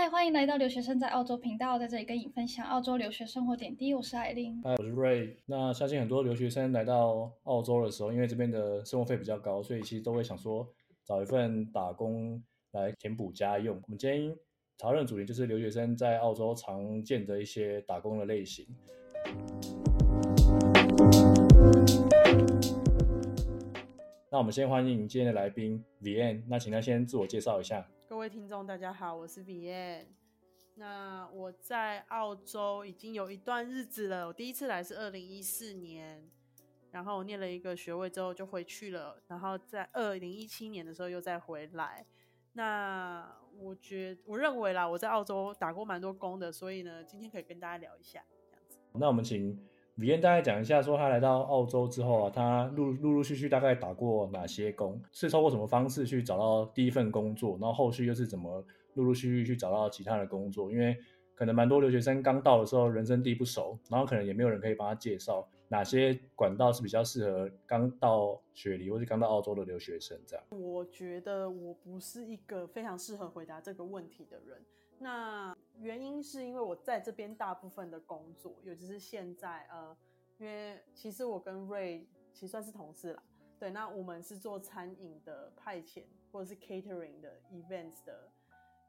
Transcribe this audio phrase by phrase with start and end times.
[0.00, 3.92] 嗨，欢迎来到留学生在澳洲频道，在这里跟你分享澳洲留学生活点滴。
[3.92, 5.34] 我是艾琳，嗨，我是 Ray。
[5.44, 10.64] 那相信很多留学生来到澳洲的时候，因为这边的生活费比较高，所以其实都会想说
[11.04, 12.40] 找一份打工
[12.70, 13.74] 来填补家用。
[13.74, 14.32] 我们今天
[14.78, 18.64] 讨论的主题就是留学生在澳洲常见的一些打工的类型。
[24.30, 27.84] 那我们先欢迎今天的来宾 Vian，那请他先自我介绍一下。
[28.08, 30.06] 各位听众，大家好，我是 Vian。
[30.76, 34.26] 那我在澳洲已经有一段日子了。
[34.26, 36.26] 我第一次来是二零一四年，
[36.90, 42.06] 然后我念了一个学位之后就回去了，然后在二零一七年的时候又再回来。
[42.54, 48.78] 那我觉，我认为啦，我在澳洲打过蛮多工的，所以呢，今天可以跟大家聊一下这样子。
[48.94, 49.62] 那我们请
[49.98, 55.00] 李燕大概讲一下，说他来到澳洲之后啊，他陆陆陆续续大概打过哪些工？
[55.10, 57.58] 是通过什么方式去找到第一份工作？
[57.60, 60.70] 然后后续又是怎么陆陆续续去找到其他的工作？
[60.70, 60.96] 因为
[61.34, 70.44] 可能蛮多留学生刚到的时候人生地不熟，然后可能也没有人可以帮他介绍哪些管道是比较适合刚到雪梨或是刚到澳洲的留学生这样。
[70.50, 74.64] 我觉得我不是一个非常适合回答这个问题的人。
[74.98, 79.96] 那原因是因为我在这边大部分的工作，尤其是现在，呃，
[80.38, 83.22] 因为其实我跟 Ray 其实算是同事啦，
[83.60, 86.02] 对，那我们是做餐饮的派遣
[86.32, 88.28] 或者是 catering 的 events 的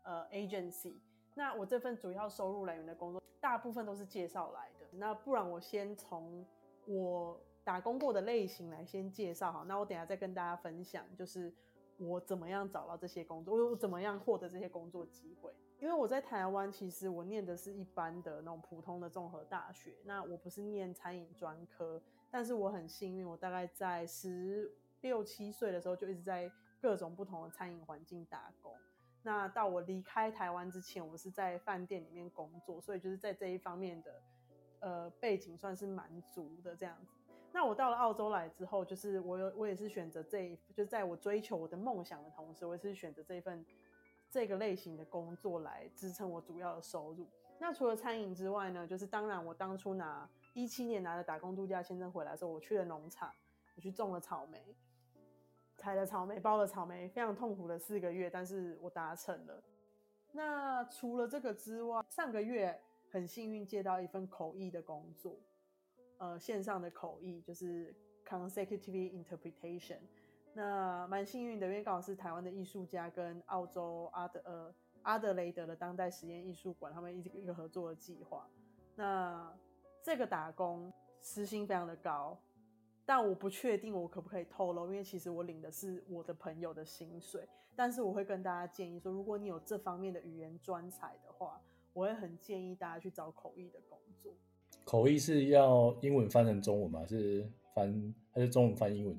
[0.04, 0.96] 呃 agency。
[1.36, 4.88] 那我这份主要收入来源的工作，大部分都是介绍来的。
[4.92, 6.44] 那不然我先从
[6.90, 11.54] 我打工过的类型来先介绍好，那我等下再跟大家分享，就是
[11.98, 15.54] 我怎么样找到这些工作，我怎么样获得这些工作机会。
[15.80, 22.02] 因为我在台湾，其实我念的是一般的那种普通的综合大学，那我不是念餐饮专科，
[22.32, 26.52] 但是我很幸运，我大概在十六七岁的时候就一直在
[26.82, 28.76] 各种不同的餐饮环境打工。
[29.22, 34.22] 那到我离开台湾之前，我是在饭店里面工作，所以就是在这一方面的
[34.80, 37.14] 呃背景算是蛮足的这样子。
[37.52, 43.66] 那我到了澳洲来之后，就是我有我也是选择这一，就在我追求我的梦想的同时，我也是选择这一份。
[44.32, 47.28] 这个类型的工作来支撑我主要的收入。
[47.58, 53.34] 那除了餐饮之外呢，就是当然我当初拿一七年拿的打工度假签证回来的时候，我去了农场，
[53.76, 54.64] 我去种了草莓，
[55.78, 59.64] 采了草莓，包了草莓，非常痛苦的四个月，但是我达成了。
[60.32, 62.80] 那除了这个之外，上个月
[63.12, 65.38] 很幸运接到一份口译的工作，
[66.18, 70.00] 呃，线上的口译就是 consecutive interpretation。
[70.54, 78.48] 那蛮幸运的，因为刚好是台湾的艺术家跟澳洲阿德呃阿德雷德的当代实验艺术馆，他们一一个合作的计划。
[78.96, 79.56] 那
[80.04, 80.92] 这个打工
[81.22, 82.38] 时薪非常的高，
[83.06, 87.48] 但我不确定我可不可以透露，因为其实我领的是我的朋友的薪水。
[87.76, 91.62] 但是我会跟大家建议说，如果你有这方面的语言专才的话，
[92.00, 94.34] 我会很建议大家去找口译的工作。
[94.86, 97.06] 口译是要英文翻成中文吗？
[97.06, 97.46] 是
[97.76, 99.16] 翻还是中文翻英文？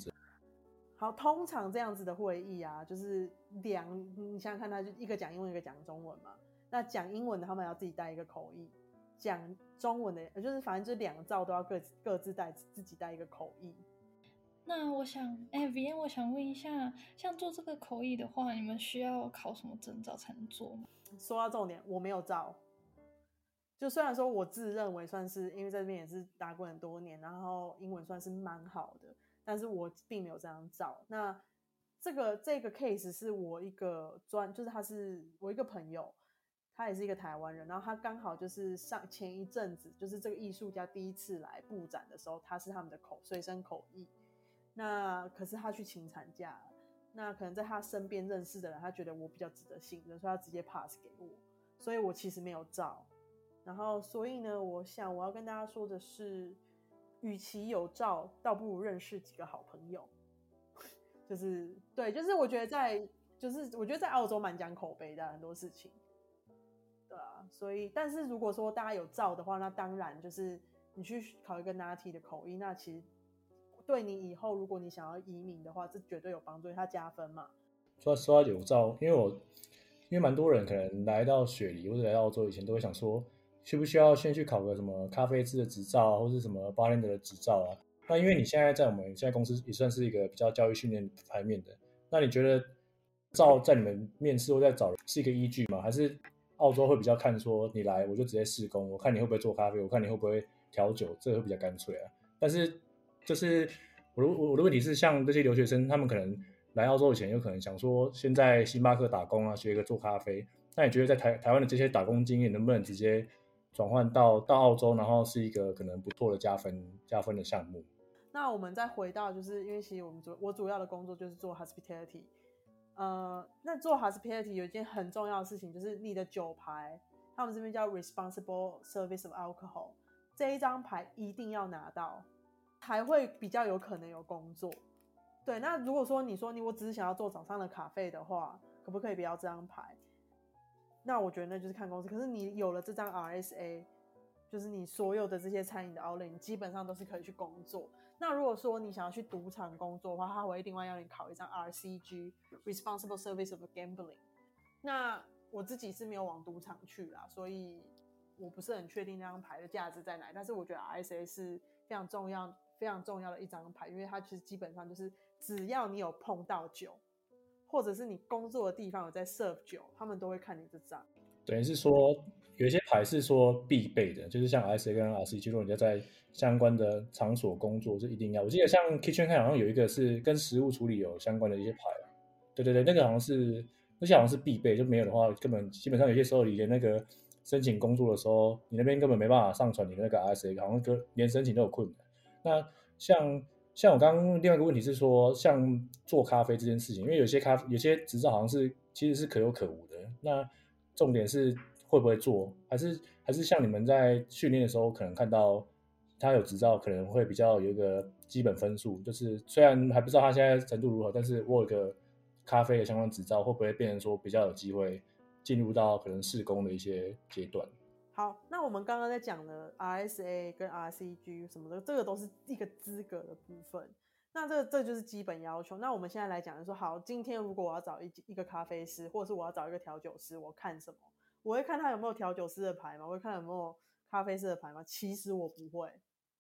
[0.96, 3.30] 好，通常这样子的会议啊，就是
[3.62, 3.86] 两，
[4.16, 6.34] 你想想看，他就一个讲英文，一个讲中文嘛。
[6.70, 8.70] 那讲英文的他们要自己带一个口译，
[9.18, 13.74] 讲中文的，就是反正就两造都要各各自带自己带一个口译。
[14.64, 20.84] 那我想，哎、欸，Vianne，我想问一下，像做这个口译的话，你们需要考什么证照才能做吗？
[21.18, 22.54] 说到重点，我没有照。
[23.80, 29.08] 就虽然说我自认为算是，因为在这边也是打过很多年，然后英文算是蛮好的。
[29.42, 31.02] 但是我并没有这样照。
[31.08, 31.34] 那
[31.98, 36.14] 这个这个 case 是我一个专，就是他是我一个朋友，
[36.74, 37.66] 他也是一个台湾人。
[37.66, 44.06] 然后他刚好就是上前一阵子，就是这个艺术家第一次来布展的时候，他是他们的口随身口译。
[44.74, 46.60] 那可是他去请产假，
[47.14, 51.30] 那可能在他身边认识的人，他觉得我比较值得信任，所以他直接 pass 给我。
[51.78, 53.06] 所以我其实没有照。
[53.70, 56.52] 然后所以呢，我想我要跟大家说的是。
[57.22, 60.02] 与其有照，倒不如认识几个好朋友。
[61.28, 65.90] 就是对，就是我觉得在，就是我觉得在澳洲蛮讲口碑的很多事情。
[67.06, 70.58] 对啊，所以但是如果说大家有照的话，那当然就是
[70.94, 73.02] 你去考一个 NAT 的口音，那其实
[73.84, 77.48] 对你以后如果你想要移民的话，这绝对有帮助，它加分嘛。
[77.98, 79.28] 说说到有照，因为我
[80.08, 83.22] 因为蛮多人可能来到雪梨或者来到澳洲以前都会想说。
[83.64, 87.76] 需不需要先去考个什么咖啡师的执照啊，或是什么 bartender 的执照啊？
[88.08, 91.70] 那因为你现在在我们现在公司也算是一个比较教育训练方面的，
[92.10, 92.64] 那你觉得
[93.32, 95.80] 照在你们面试或在找人是一个依据吗？
[95.80, 96.18] 还是
[96.56, 102.10] 澳洲会比较看说你来我就直接试工，我看你会不会做咖啡，我看你会不会调酒，这个会比较干脆啊。
[102.40, 102.80] 但是
[103.24, 103.68] 就是
[104.14, 106.36] 我我我的问题是，像这些留学生，他们可能
[106.72, 110.44] 来澳洲以前有可能想说先在星巴克打工啊，学一个做咖啡。
[110.74, 113.24] 那你觉得在台台湾的这些打工经验，能不能直接
[113.72, 117.84] 转换到到澳洲，然后是一个可能不错的加分加分的项目？
[118.32, 122.22] 那我们再回到，就是因为其实我们主我主要的工作就是做 hospitality，
[122.94, 127.00] 呃，那做 hospitality 有一件很重要的事情，就是你的酒牌，
[127.34, 129.90] 他们这边叫 responsible service of alcohol，
[130.34, 132.22] 这一张牌一定要拿到，
[132.80, 134.72] 才会比较有可能有工作。
[135.44, 139.96] 对，那如果说你说你我只是想要做早上的咖啡的话，可不可以不要这张牌？
[141.02, 142.08] 那我觉得那就是看公司。
[142.08, 143.84] 可是你有了这张 RSA，
[144.48, 147.88] 就是你所有的这些餐饮的 outlet，基本上都是可以去工作。
[148.18, 154.18] 那如果说你想要去赌场工作的话，他会另外要你考一张 RCG（Responsible Service of Gambling）。
[154.82, 157.82] 那我自己是没有往赌场去啦，所以
[158.36, 160.30] 我不是很确定那张牌的价值在哪。
[160.34, 165.10] 但是我觉得 RSA 是非常重要、非常重要的一张牌，因为它其实基本上就是
[165.40, 166.94] 只要你有碰到酒，
[167.70, 171.00] 或者是你工作的地方有在设酒，他们都会看你这张。
[171.46, 172.14] 等于是说，
[172.56, 176.02] 有一些牌是说必备的，就是像 RSA 跟 RCG，如果你要在
[176.32, 178.42] 相关的场所工作，是一定要。
[178.42, 181.78] 我记得像 Kitchen Katen 好像有一个是跟食物处理有相关的一些牌，
[182.54, 183.64] 对对对，那个好像是
[183.98, 187.04] 那些好像是必备，就没有的话，根本基本上有些时候你连那个
[187.44, 191.96] 申请工作的时候，你那边根本没办法上传你的那个 RSA，好像跟连申请都有困难。
[192.42, 192.68] 那
[192.98, 193.42] 像
[193.74, 199.96] 像我刚刚另外一个问题是说，像做咖啡这件事情，因为有些咖有些执照好像是其实是可有可无的。
[200.20, 200.48] 那
[200.94, 201.56] 重点是
[201.88, 205.66] 会不会做，还是还是像你们在训练的时候可能看到。
[206.22, 211.96] 他有执照，可能会比较有一个基本分数，就是虽然还不知道他现在程度如何，但是我有个
[212.44, 215.00] 咖啡的相关执照，会不会变成说比较有机会
[215.42, 217.66] 进入到可能试工的一些阶段？
[218.20, 223.88] 好，那我们刚刚在讲的 RSA 跟 RCG 什么的，这个都是一个资格的部分。
[224.34, 225.78] 那这这就是基本要求。
[225.78, 230.98] 那我们现在来讲，就说好，今天如果我要找一一个咖啡师，或者是我要找一个调酒师，我看什么？
[231.42, 233.06] 我会看他有没有调酒师的牌吗？
[233.06, 233.74] 我会看有没有
[234.10, 234.84] 咖啡师的牌吗？
[234.84, 235.90] 其实我不会。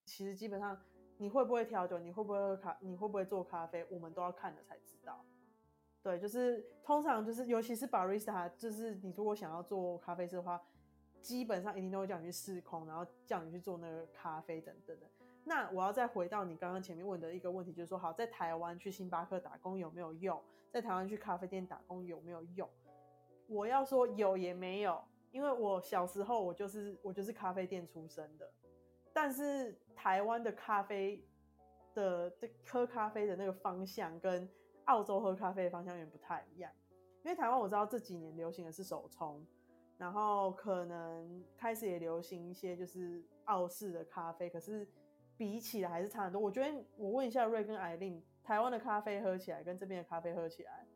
[0.04, 0.78] 其实基本上，
[1.16, 5.24] 你会不会调酒，你会不会喝咖，你会不会做咖啡，我们都要看了才知道。
[6.02, 10.60] 对，就是通常就是，尤其是 barista，就是你如果想要做咖啡师的话，
[11.20, 15.06] 基本上一定都会叫你去试空，然后叫你去做那个咖啡等等的。
[15.44, 20.40] 那我要再回到你刚刚前面问的一个问题，就是说，好，在台湾去星巴克打工有没有用？
[20.70, 22.68] 在台湾去咖啡店打工有没有用？
[23.48, 25.02] 我要说有也没有，
[25.32, 28.48] 因为我小时候我就是我就是咖啡店出身的。
[29.12, 31.24] 但是台湾的咖啡
[31.94, 34.48] 的这喝咖啡的那个方向跟
[34.84, 36.70] 澳洲喝咖啡的方向有点不太一样，
[37.24, 39.44] 因为台湾我知道这几年流行的是手冲，
[40.00, 44.88] 然后可能开始也流行一些就是澳式的咖啡，可是
[45.36, 46.40] 比起来还是差很多。
[46.40, 50.86] 我觉得我问一下瑞跟艾琳，台湾的咖啡喝起来跟这边的咖啡喝起来。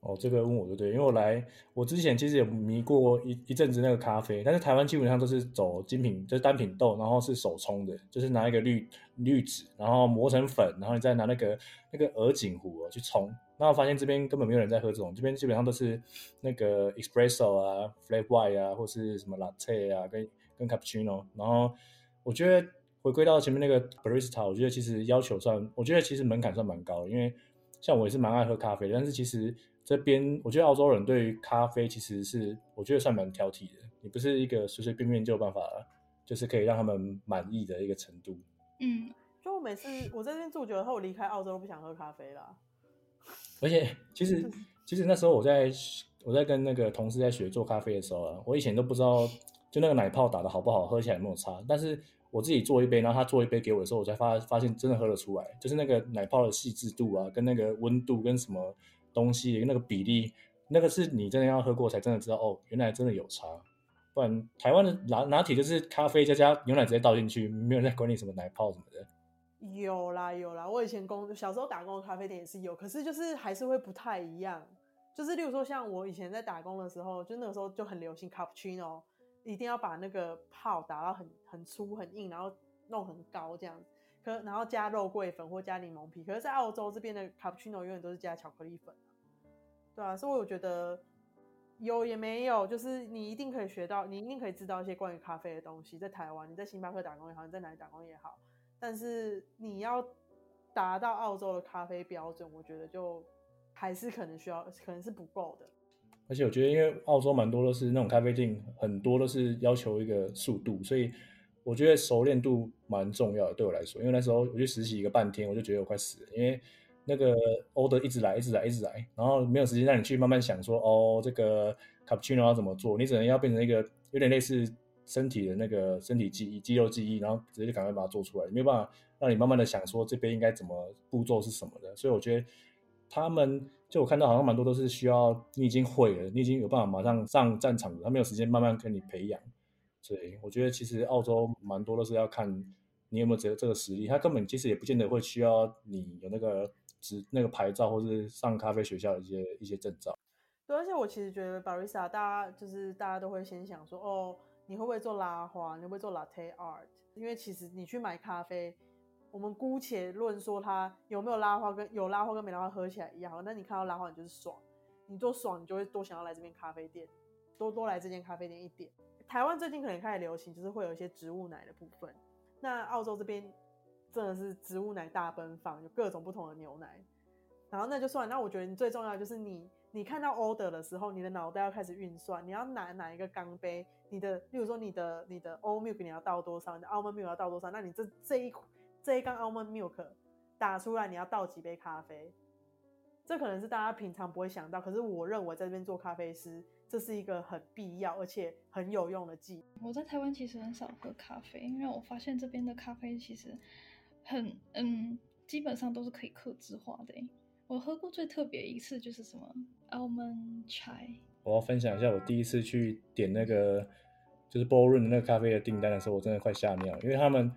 [0.00, 11.58] 哦，这个问我就对，因为我来，我之前其实也迷过一一阵子那个咖啡，但是台湾基本上都是走精品，就是单品豆，然后是手冲的，就是拿一个滤滤纸，然后磨成粉，然后你再拿那个
[11.92, 13.30] 那个鹅颈壶去冲。
[13.58, 16.00] 那我发现这边根本没有人在喝这种，这边基本上都是
[16.40, 21.26] 那个 espresso 啊、flat white 啊，或是什么 latte 啊，跟跟 cappuccino。
[21.34, 21.74] 然后
[22.22, 22.66] 我觉得
[23.02, 27.34] 回归到前面那个 barista，我觉得其实要求算，我觉得其实门槛算蛮高的，因为
[27.80, 29.54] 像我也是蛮爱喝咖啡的，但是其实。
[29.84, 35.62] 这边我觉得澳洲人对于咖啡其实是我觉得算蛮挑剔的，你不是一个随随便便就有办法，
[36.26, 38.38] 就是可以让他们满意的一个程度。
[38.80, 39.10] 嗯，
[39.40, 42.54] 就我每次我在这边住久了后，我离开澳洲都不想喝咖啡了。
[43.60, 44.50] 而且 其实
[44.84, 45.70] 其实那时候我在
[46.24, 49.26] 我在跟那个同事在学做咖啡的时候啊，我以前都不知道
[49.70, 51.62] 就那个奶泡打的好不好，喝起来有没有差。
[51.68, 52.00] 但是
[52.30, 58.74] 我自己做一杯，然后他做一杯给我的时候，我才发发现真的喝得出来，就是那个奶泡的细致度啊，跟那个温度跟什么。
[59.14, 60.32] 东西那个比例，
[60.68, 63.48] 那个是你真的要喝过才真的知道哦，原来真的有差。
[64.14, 69.04] 不然台湾的拿拿铁就是咖啡加加牛奶直接倒进去，没有人在管你什么奶泡什么的。
[69.60, 74.66] 有啦有啦，我以前工小时候打工的咖啡店也是有，可是就是还是会不太一样。
[75.14, 79.02] 就是例如说像我以前在打工的时候，就那个时候就很流行 cappuccino，
[79.42, 82.54] 一定要把那个泡打到很很粗很硬，然后
[82.86, 83.90] 弄很高这样子。
[84.22, 88.94] 可然后加肉桂粉或加柠檬皮，可是，在澳洲这边的 cappuccino 永远都是加巧克力粉。
[89.94, 91.00] 对啊，所以我觉得
[91.78, 95.98] 有也没有，就是你一定可以学到，你一定可以知道一些关于咖啡的东西。
[95.98, 98.38] 在台湾，你在星巴克打工也好，你在哪里打工也好，
[98.80, 100.06] 但是你要
[100.74, 103.22] 达到澳洲的咖啡标准，我觉得就
[103.72, 105.66] 还是可能需要，可能是不够的。
[106.28, 111.12] 而且我觉得，因为澳洲蛮多都是那种咖啡店，很多都是要求一个速度，所以
[111.64, 113.54] 我觉得熟练度蛮重要的。
[113.54, 116.60] 对我来说，因为那时候我去实习一个半天，我就觉得我快死了，因为。
[117.10, 117.34] 那个
[117.72, 121.74] order 一直来，一直来，一直来，然后没有时间让你去慢慢想说，哦，这个
[122.06, 124.70] cappuccino 要怎么做，你只能要变成一个有点类似
[125.08, 131.96] 身体的那个身体记忆、肌肉记忆，然后直接就赶快把它做出来，没有办法让你慢慢的想说这边应该怎么步骤是什么的。
[131.96, 132.46] 所以我觉得
[133.08, 139.40] 他们就我看到好像蛮多都是需要你已经会了，你已经有办法马上上战场了，他没有时间慢慢跟你培养。
[140.02, 142.48] 所以我觉得其实澳洲蛮多都是要看
[143.08, 150.16] 你有没有这这个实力，他根本其实也不见得会需要你有那个执那个牌照或是上咖啡学校的一些一些证照。
[150.66, 154.36] 对，而且我其实觉得 barista 大家就是大家都会先想说，哦，
[154.68, 155.76] 你会不会做拉花？
[155.76, 156.84] 你会不会做 latte art？
[157.14, 158.76] 因为其实你去买咖啡，
[159.30, 163.42] 我们姑且论说它有没有拉花，跟有拉花跟没拉花喝起来一样。
[163.42, 164.54] 那你看到拉花，你就是爽，
[165.06, 167.08] 你做爽，你就会多想要来这边咖啡店，
[167.56, 168.90] 多多来这间咖啡店一点。
[169.26, 172.14] 台湾最近可能开始流行，就是会有一些植物奶的部分。
[172.60, 173.50] 那澳洲这边
[174.12, 177.02] 真的是植物奶大奔放，有各种不同的牛奶。
[177.70, 188.52] 然后那就算，那我觉得你最重要就是你，你看到 order 的时候，你的脑袋要开始运算，你要拿哪一个钢杯，你的，例如说你的你的 oat milk 你要倒多少，你的 almond milk 要倒多少，那你这这一
[189.02, 190.06] 这一缸 almond milk
[190.56, 192.32] 打出来，你要倒几杯咖啡？
[193.24, 196.64] 这可能是大家平常不会想到，可是我认为在这边做咖啡师。
[196.90, 199.62] 这是一个很必要而且很有用的技。
[199.82, 203.54] 我在台湾其实很少喝咖啡，因为我发现这边的咖啡其实
[204.24, 207.14] 很嗯，基本上都是可以克制化的。
[207.66, 209.54] 我喝过最特别一次就是什么
[209.90, 211.18] almond chai。
[211.42, 213.86] 我要分享一下我第一次去点那个
[214.50, 217.50] 就是 Bols 的那个咖啡的订单的时候，我真的快吓尿，因为他们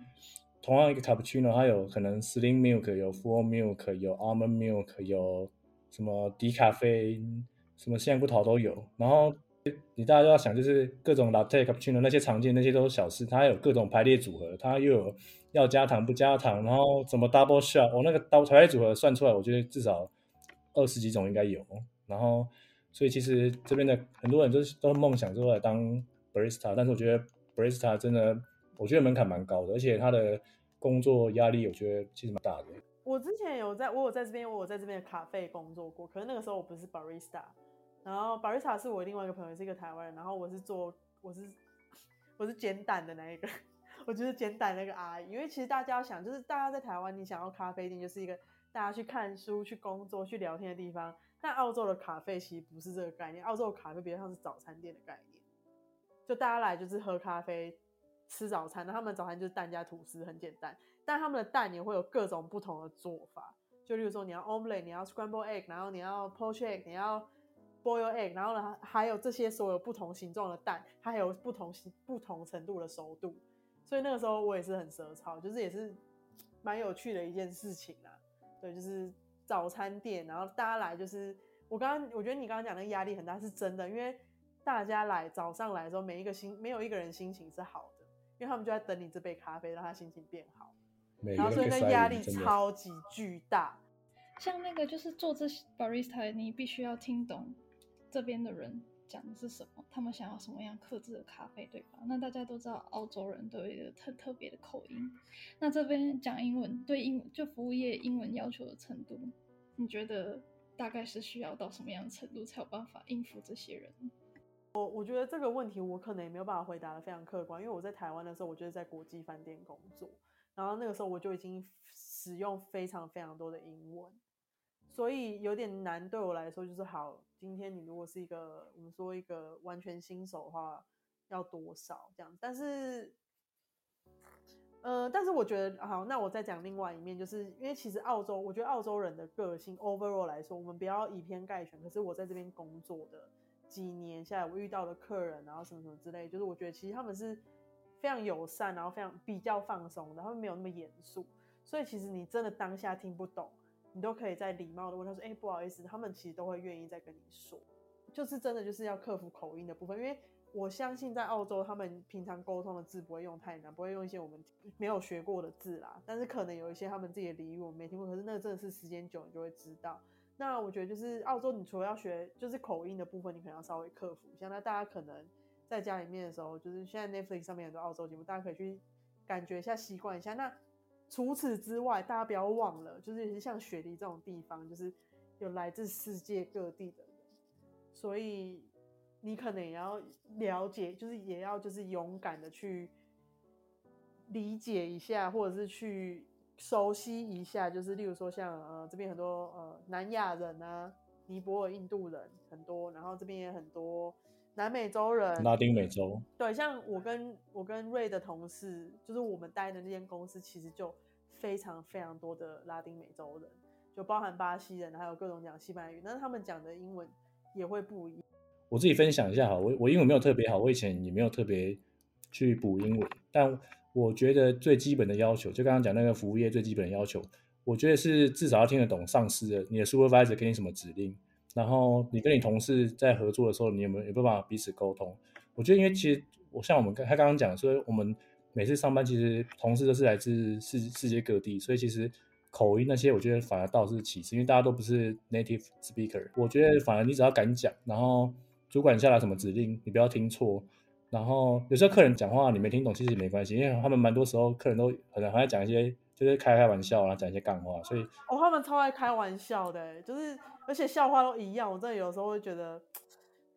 [0.60, 5.50] 同样一个 cappuccino，它有可能 slim milk，有 full milk，有 almond milk，有
[5.90, 7.22] 什么低咖啡。
[7.78, 9.34] 什么现不桃都有，然后
[9.96, 15.16] 你大家都要想，就是各种 latte cappuccino 那些常见那些都是小事，它还有各种排列组合，它又有
[15.50, 20.08] 要加糖不加糖，然后什么 double shot，我、那个 double 排列组合算出来，我觉得至少
[20.74, 21.60] 二十几种应该有。
[22.06, 22.46] 然后，
[22.92, 25.82] 所以其实这边的很多人都是都梦想说来当
[26.32, 27.24] barista，但是我觉得
[27.56, 28.38] barista 真的，
[28.76, 30.38] 我觉得门槛蛮高的，而且他的
[30.78, 32.66] 工作压力我觉得其实蛮大的。
[33.02, 37.42] 我之前有在，我有在这边，我有在这边的咖啡工作过，可是那个时候我不是 barista。
[38.04, 40.14] 然后 barista 是我另外一个朋友，是一个台湾人。
[40.14, 41.50] 然后我是做，我是
[42.36, 43.48] 我是煎蛋的那一个，
[44.06, 45.30] 我就是煎蛋那个阿姨。
[45.30, 48.38] 因为其实大家想，就是大家在台湾，你想要咖啡店，就是一个
[48.70, 51.14] 大家去看书、去工作、去聊天的地方。
[51.42, 55.42] 但澳洲的咖啡其实不是这个概念，澳洲的咖啡比较像是早餐店的概念，
[56.24, 57.76] 就大家来就是喝咖啡、
[58.28, 58.86] 吃早餐。
[58.86, 60.74] 那他们早餐就是蛋加吐司，很简单。
[61.04, 63.52] 但他们的蛋也会有各种不同的做法，
[63.84, 67.20] 就例如说你要 omelet，你要 scramble egg，然后你要 poach egg，你要
[67.82, 73.36] boil egg，然后呢，还有这些所有不同形状的蛋，它还有不同形、不同程度的熟度，
[73.84, 75.92] 所以那个时候我也是很舌操，就是也是
[76.62, 78.16] 蛮有趣的一件事情啦。
[78.60, 79.12] 对，就是
[79.44, 81.36] 早餐店，然后大家来，就是
[81.68, 84.18] 我刚刚我觉得你刚刚讲那个压力很大是真的，因为
[84.64, 88.04] 大家来早上来的时候，每一个心没有一个人心情是好的，
[88.38, 90.74] 因为他们就在等你这杯咖啡，让他心情变好，
[91.22, 93.76] 然后所以那压力超级巨大。
[94.38, 95.46] 像那个就是做这
[95.78, 97.52] barista，你必须要听懂。
[98.10, 98.82] 这边的人
[99.12, 99.84] 讲的是什么？
[99.90, 101.98] 他们想要什么样克制的咖啡，对吧？
[102.06, 105.12] 那大家都知道，澳洲人都有一个特特别的口音。
[105.58, 109.20] 那这边讲英文，对英就服务业英文要求的程度，
[109.76, 110.42] 你觉得
[110.78, 113.92] 大概是需要到什么样的程度才有办法应付这些人？
[114.72, 120.08] 我我觉得这个问题我可能也没有办法回答得非常客观，因为我在台湾的时候，我就是在国际饭店工作，
[120.54, 124.10] 然后那个时候我就已经使用非常非常多的英文。
[124.88, 127.22] 所以有点难对我来说，就是好。
[127.42, 130.80] 今天你如果是一个我们说一个完全新手的话，
[131.26, 132.38] 要多少这样？
[132.40, 133.12] 但是，
[134.82, 141.82] 呃，但是我觉得好，那我再讲另外一面，就是因为其实澳洲，我觉得澳洲人的个性 overall 来说，我们不要以偏概全。
[141.82, 143.28] 可是我在这边工作的
[143.68, 147.36] 几年下来，我遇到的客人，然后什么什么之类，就是我觉得其实他们是
[147.98, 151.26] 非常友善，然后非常比较放松的，他们没有那么严肃。
[151.64, 153.50] 所以其实你真的当下听不懂。
[153.92, 157.58] 你都可以再礼貌的问他说：“哎、不好意思。”他们其实都会愿意再跟你说，
[158.12, 160.18] 就是真的就是要克服口音的部分，因为
[160.52, 164.44] 我相信在澳洲，他们平常沟通的字不会用太难，不会用一些我们
[164.76, 166.00] 没有学过的字啦。
[166.04, 170.00] 但是可能有一些他们自己的俚语我们没听过，可是那个真的是时间久你就会知道。
[170.36, 174.48] 那我觉得就是澳洲，你除了要学就是口音的部分，你可能要稍微克服一下。
[174.48, 175.24] 那大家可能
[175.68, 178.80] 在家里面的时候，就是现在 Netflix 上面很多澳洲节目，大家可以去
[179.26, 180.34] 感觉一下，习惯一下。
[180.34, 180.52] 那
[181.12, 184.90] 除此之外，大家不要忘了，就是像雪梨这种地方，就是
[185.40, 187.12] 有来自世界各地的人，
[187.92, 188.64] 所以
[189.20, 190.00] 你可能也要
[190.38, 192.88] 了解，就是也要就是勇敢的去
[194.28, 196.26] 理解一下，或者是去
[196.56, 200.90] 熟悉一下，就是例如说像呃这边很多呃南亚人啊，
[201.26, 204.14] 尼泊尔、印度人很多，然后这边也很多
[204.54, 206.20] 南美洲人、拉丁美洲。
[206.36, 210.94] 对，像我跟我跟瑞的同事，就是我们待的那间公司，其实就
[211.40, 213.48] 非常非常多的拉丁美洲人，
[213.96, 217.08] 就包含巴西人，还有各种讲西班牙语，但是他们讲的英文
[217.54, 218.22] 也会不一样。
[218.68, 221.76] 我自己分享一下哈，我我英文没有特别好，我以前也没有特别
[222.30, 223.58] 去补英文，但
[223.94, 227.22] 我觉得最基本的要求，就刚刚讲那个服务业最基本的要求，
[227.64, 231.14] 我觉得是至少要听得懂上司的，你的 supervisor 给你什么指令，
[231.54, 235.14] 然后你跟你同事在合作的时候，你有没有有办法彼此沟通？
[235.54, 238.14] 我觉得因为其实我像我们他刚刚讲说，我们
[238.52, 242.10] 每次上班其实同事都是来自世世界各地，所以其实
[242.50, 248.32] 口音那些我觉得反而倒是其次，因为大家都不是 native speaker，我觉得反而你只要敢讲，然后。
[248.72, 250.64] 主管下来什么指令，你不要听错。
[251.10, 257.82] 然后有时候客人讲话你没听懂，其实也没关系，因为他们蛮多时候客人都可能还在讲一些，就是开开玩笑啊，讲一些干话。
[257.82, 261.70] 所以哦，他们超爱开玩笑的，就是而且笑话都一样。
[261.70, 262.80] 我真的有时候会觉得，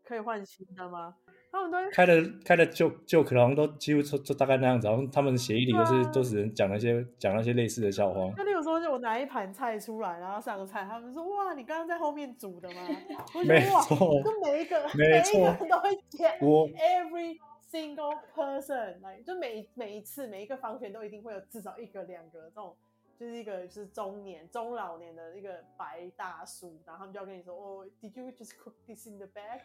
[0.03, 1.15] 可以换新的吗？
[1.51, 8.29] 他们都开的开的就就可能都几乎就就大概那样子，然后他们协议里都是、啊、都是人讲那些讲那些类似的笑话。
[8.35, 12.81] 那你有时候就我拿一盘菜出来，然后上菜，他们说哇，你刚刚在后面煮的吗？
[13.47, 16.29] 没错，就每一个，每一个人都会讲。
[16.41, 17.37] 我 every
[17.75, 22.75] single person，来就每每一次每一个房间都一定会有至少一个两个这种。
[23.17, 29.61] 就是一个就是中年中老年的一个白大叔，然后他们就要跟你说哦，Did you just cook this in the bag？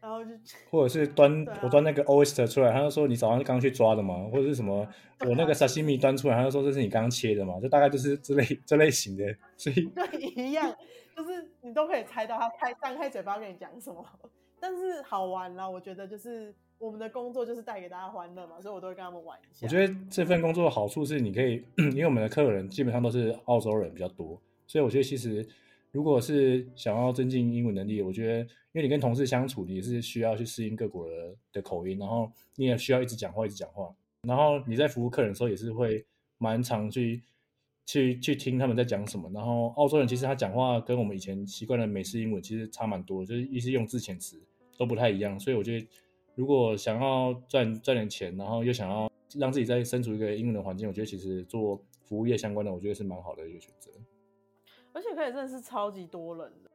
[0.00, 0.30] 然后就
[0.70, 4.88] 或者是端、啊、我端那个 oyster 出来，他就说你早上刚去抓的嘛，或者是什么
[5.26, 9.24] 我那个沙西米端出来，他就说这是你刚切的嘛，就大概就是这类这类型的，
[9.58, 10.74] 所以对一样，
[11.14, 14.02] 就是你都可以猜到他开张开嘴巴跟你讲什么，
[14.58, 16.54] 但是好玩啦，我觉得就是。
[16.78, 19.66] 我们的工作就是带给大家欢乐嘛，所以我都会跟他们玩一下。
[19.66, 25.46] 我觉得这份工作的好处是，你可以， 因为我们的客人基本上都是澳洲人比较多，所以我觉得其实
[25.90, 36.04] 如果是想要增进英文能力，我觉得，因为你跟同事相处，你是需要去适应各国的的口音，然后你也需要一直讲话，一直讲话，然后你在服务客人的时候也是会
[36.36, 37.22] 蛮常去
[37.86, 39.30] 去去听他们在讲什么。
[39.32, 44.38] 然后澳洲人其实他讲话跟我们以前习惯的美式英文其实差蛮多，就是一些用字遣词
[44.76, 45.86] 都不太一样，所以我觉得。
[46.36, 53.90] 如果想要赚赚点钱，然后又想要让自己在身处一个英文的环境，我觉得其实做服务业相关的，我觉得是蛮好的一个选择。
[54.92, 56.70] 而且可以认识超级多人的。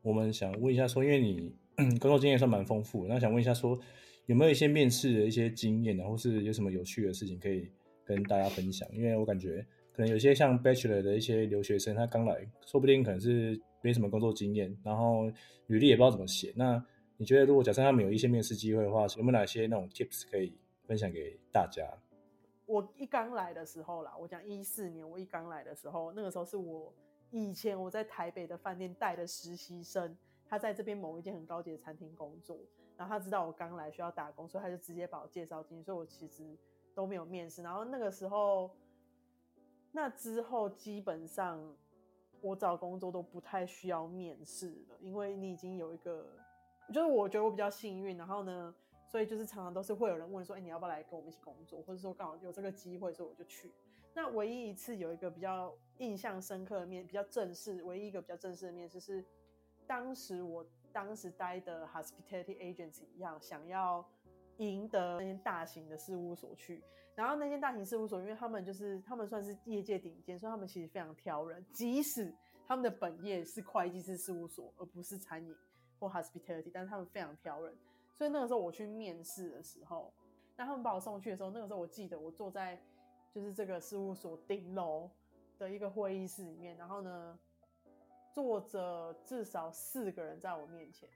[0.00, 1.54] 我们想问一下说，因为你
[2.00, 3.78] 工作经验算蛮丰富，那想问一下说，
[4.24, 7.70] 有没有一些面试的一些经验，然后是有什么有趣的事情可以
[8.02, 8.88] 跟大家分享？
[8.94, 9.62] 因为我感觉
[9.92, 15.30] 可能有些像 Bachelor 的一些留学生，他刚来，说不定可能是没什么工作经验，然后
[15.66, 16.82] 履历也不知道怎么写，那。
[17.20, 20.56] 你觉得如果假设他们有一些面试机会的话，有没有哪些那种 tips 可以
[20.86, 21.86] 分享给大家？
[22.64, 26.90] 我一刚来的时候啦，我讲一四年，我一刚来的时候，那个时候是我
[27.30, 32.58] 以前我在台北的饭店带的实习生，他在这边某一间很高级的餐厅工作，
[32.96, 36.56] 然后他知道我刚来需要打工，所以他就直接把我介绍进去，所以我其实
[36.94, 37.62] 都没有面试。
[37.62, 38.70] 然后那个时候，
[39.92, 41.62] 那之后基本上
[42.40, 46.39] 我找工作都不太需要面试了，因为你已经有一个。
[46.92, 48.74] 就是我觉得我比较幸运，然后呢，
[49.06, 51.82] 所以就是常常都是会有人问说，哎、你要不要来跟我们一起工作？
[51.82, 53.72] 或者说刚好有这个机会，所以我就去。
[54.12, 59.24] 那唯一一次有一个比较印象深刻的面，比较正式，唯一一个比较正式的面试是，
[59.86, 64.04] 当时我当时待的 hospitality agency 一样，想要
[64.56, 66.82] 赢得那间大型的事务所去。
[67.14, 72.34] 然后那间大型事务所，因为他们就是他们算是业界顶尖，所以他们其实非常挑人，即使
[72.66, 75.54] 他们的本业是会计师事务所，而不是餐饮。
[76.00, 77.76] 或 hospitality，但是他们非常挑人，
[78.14, 80.12] 所以那个时候我去面试的时候，
[80.56, 82.80] 那他们把我送去的时候，那个时候我记得我坐在
[83.30, 85.08] 就是这个事务所顶楼
[85.58, 87.38] 的一个会议室里面，然后呢，
[88.32, 91.08] 坐着至少四个人在我面前。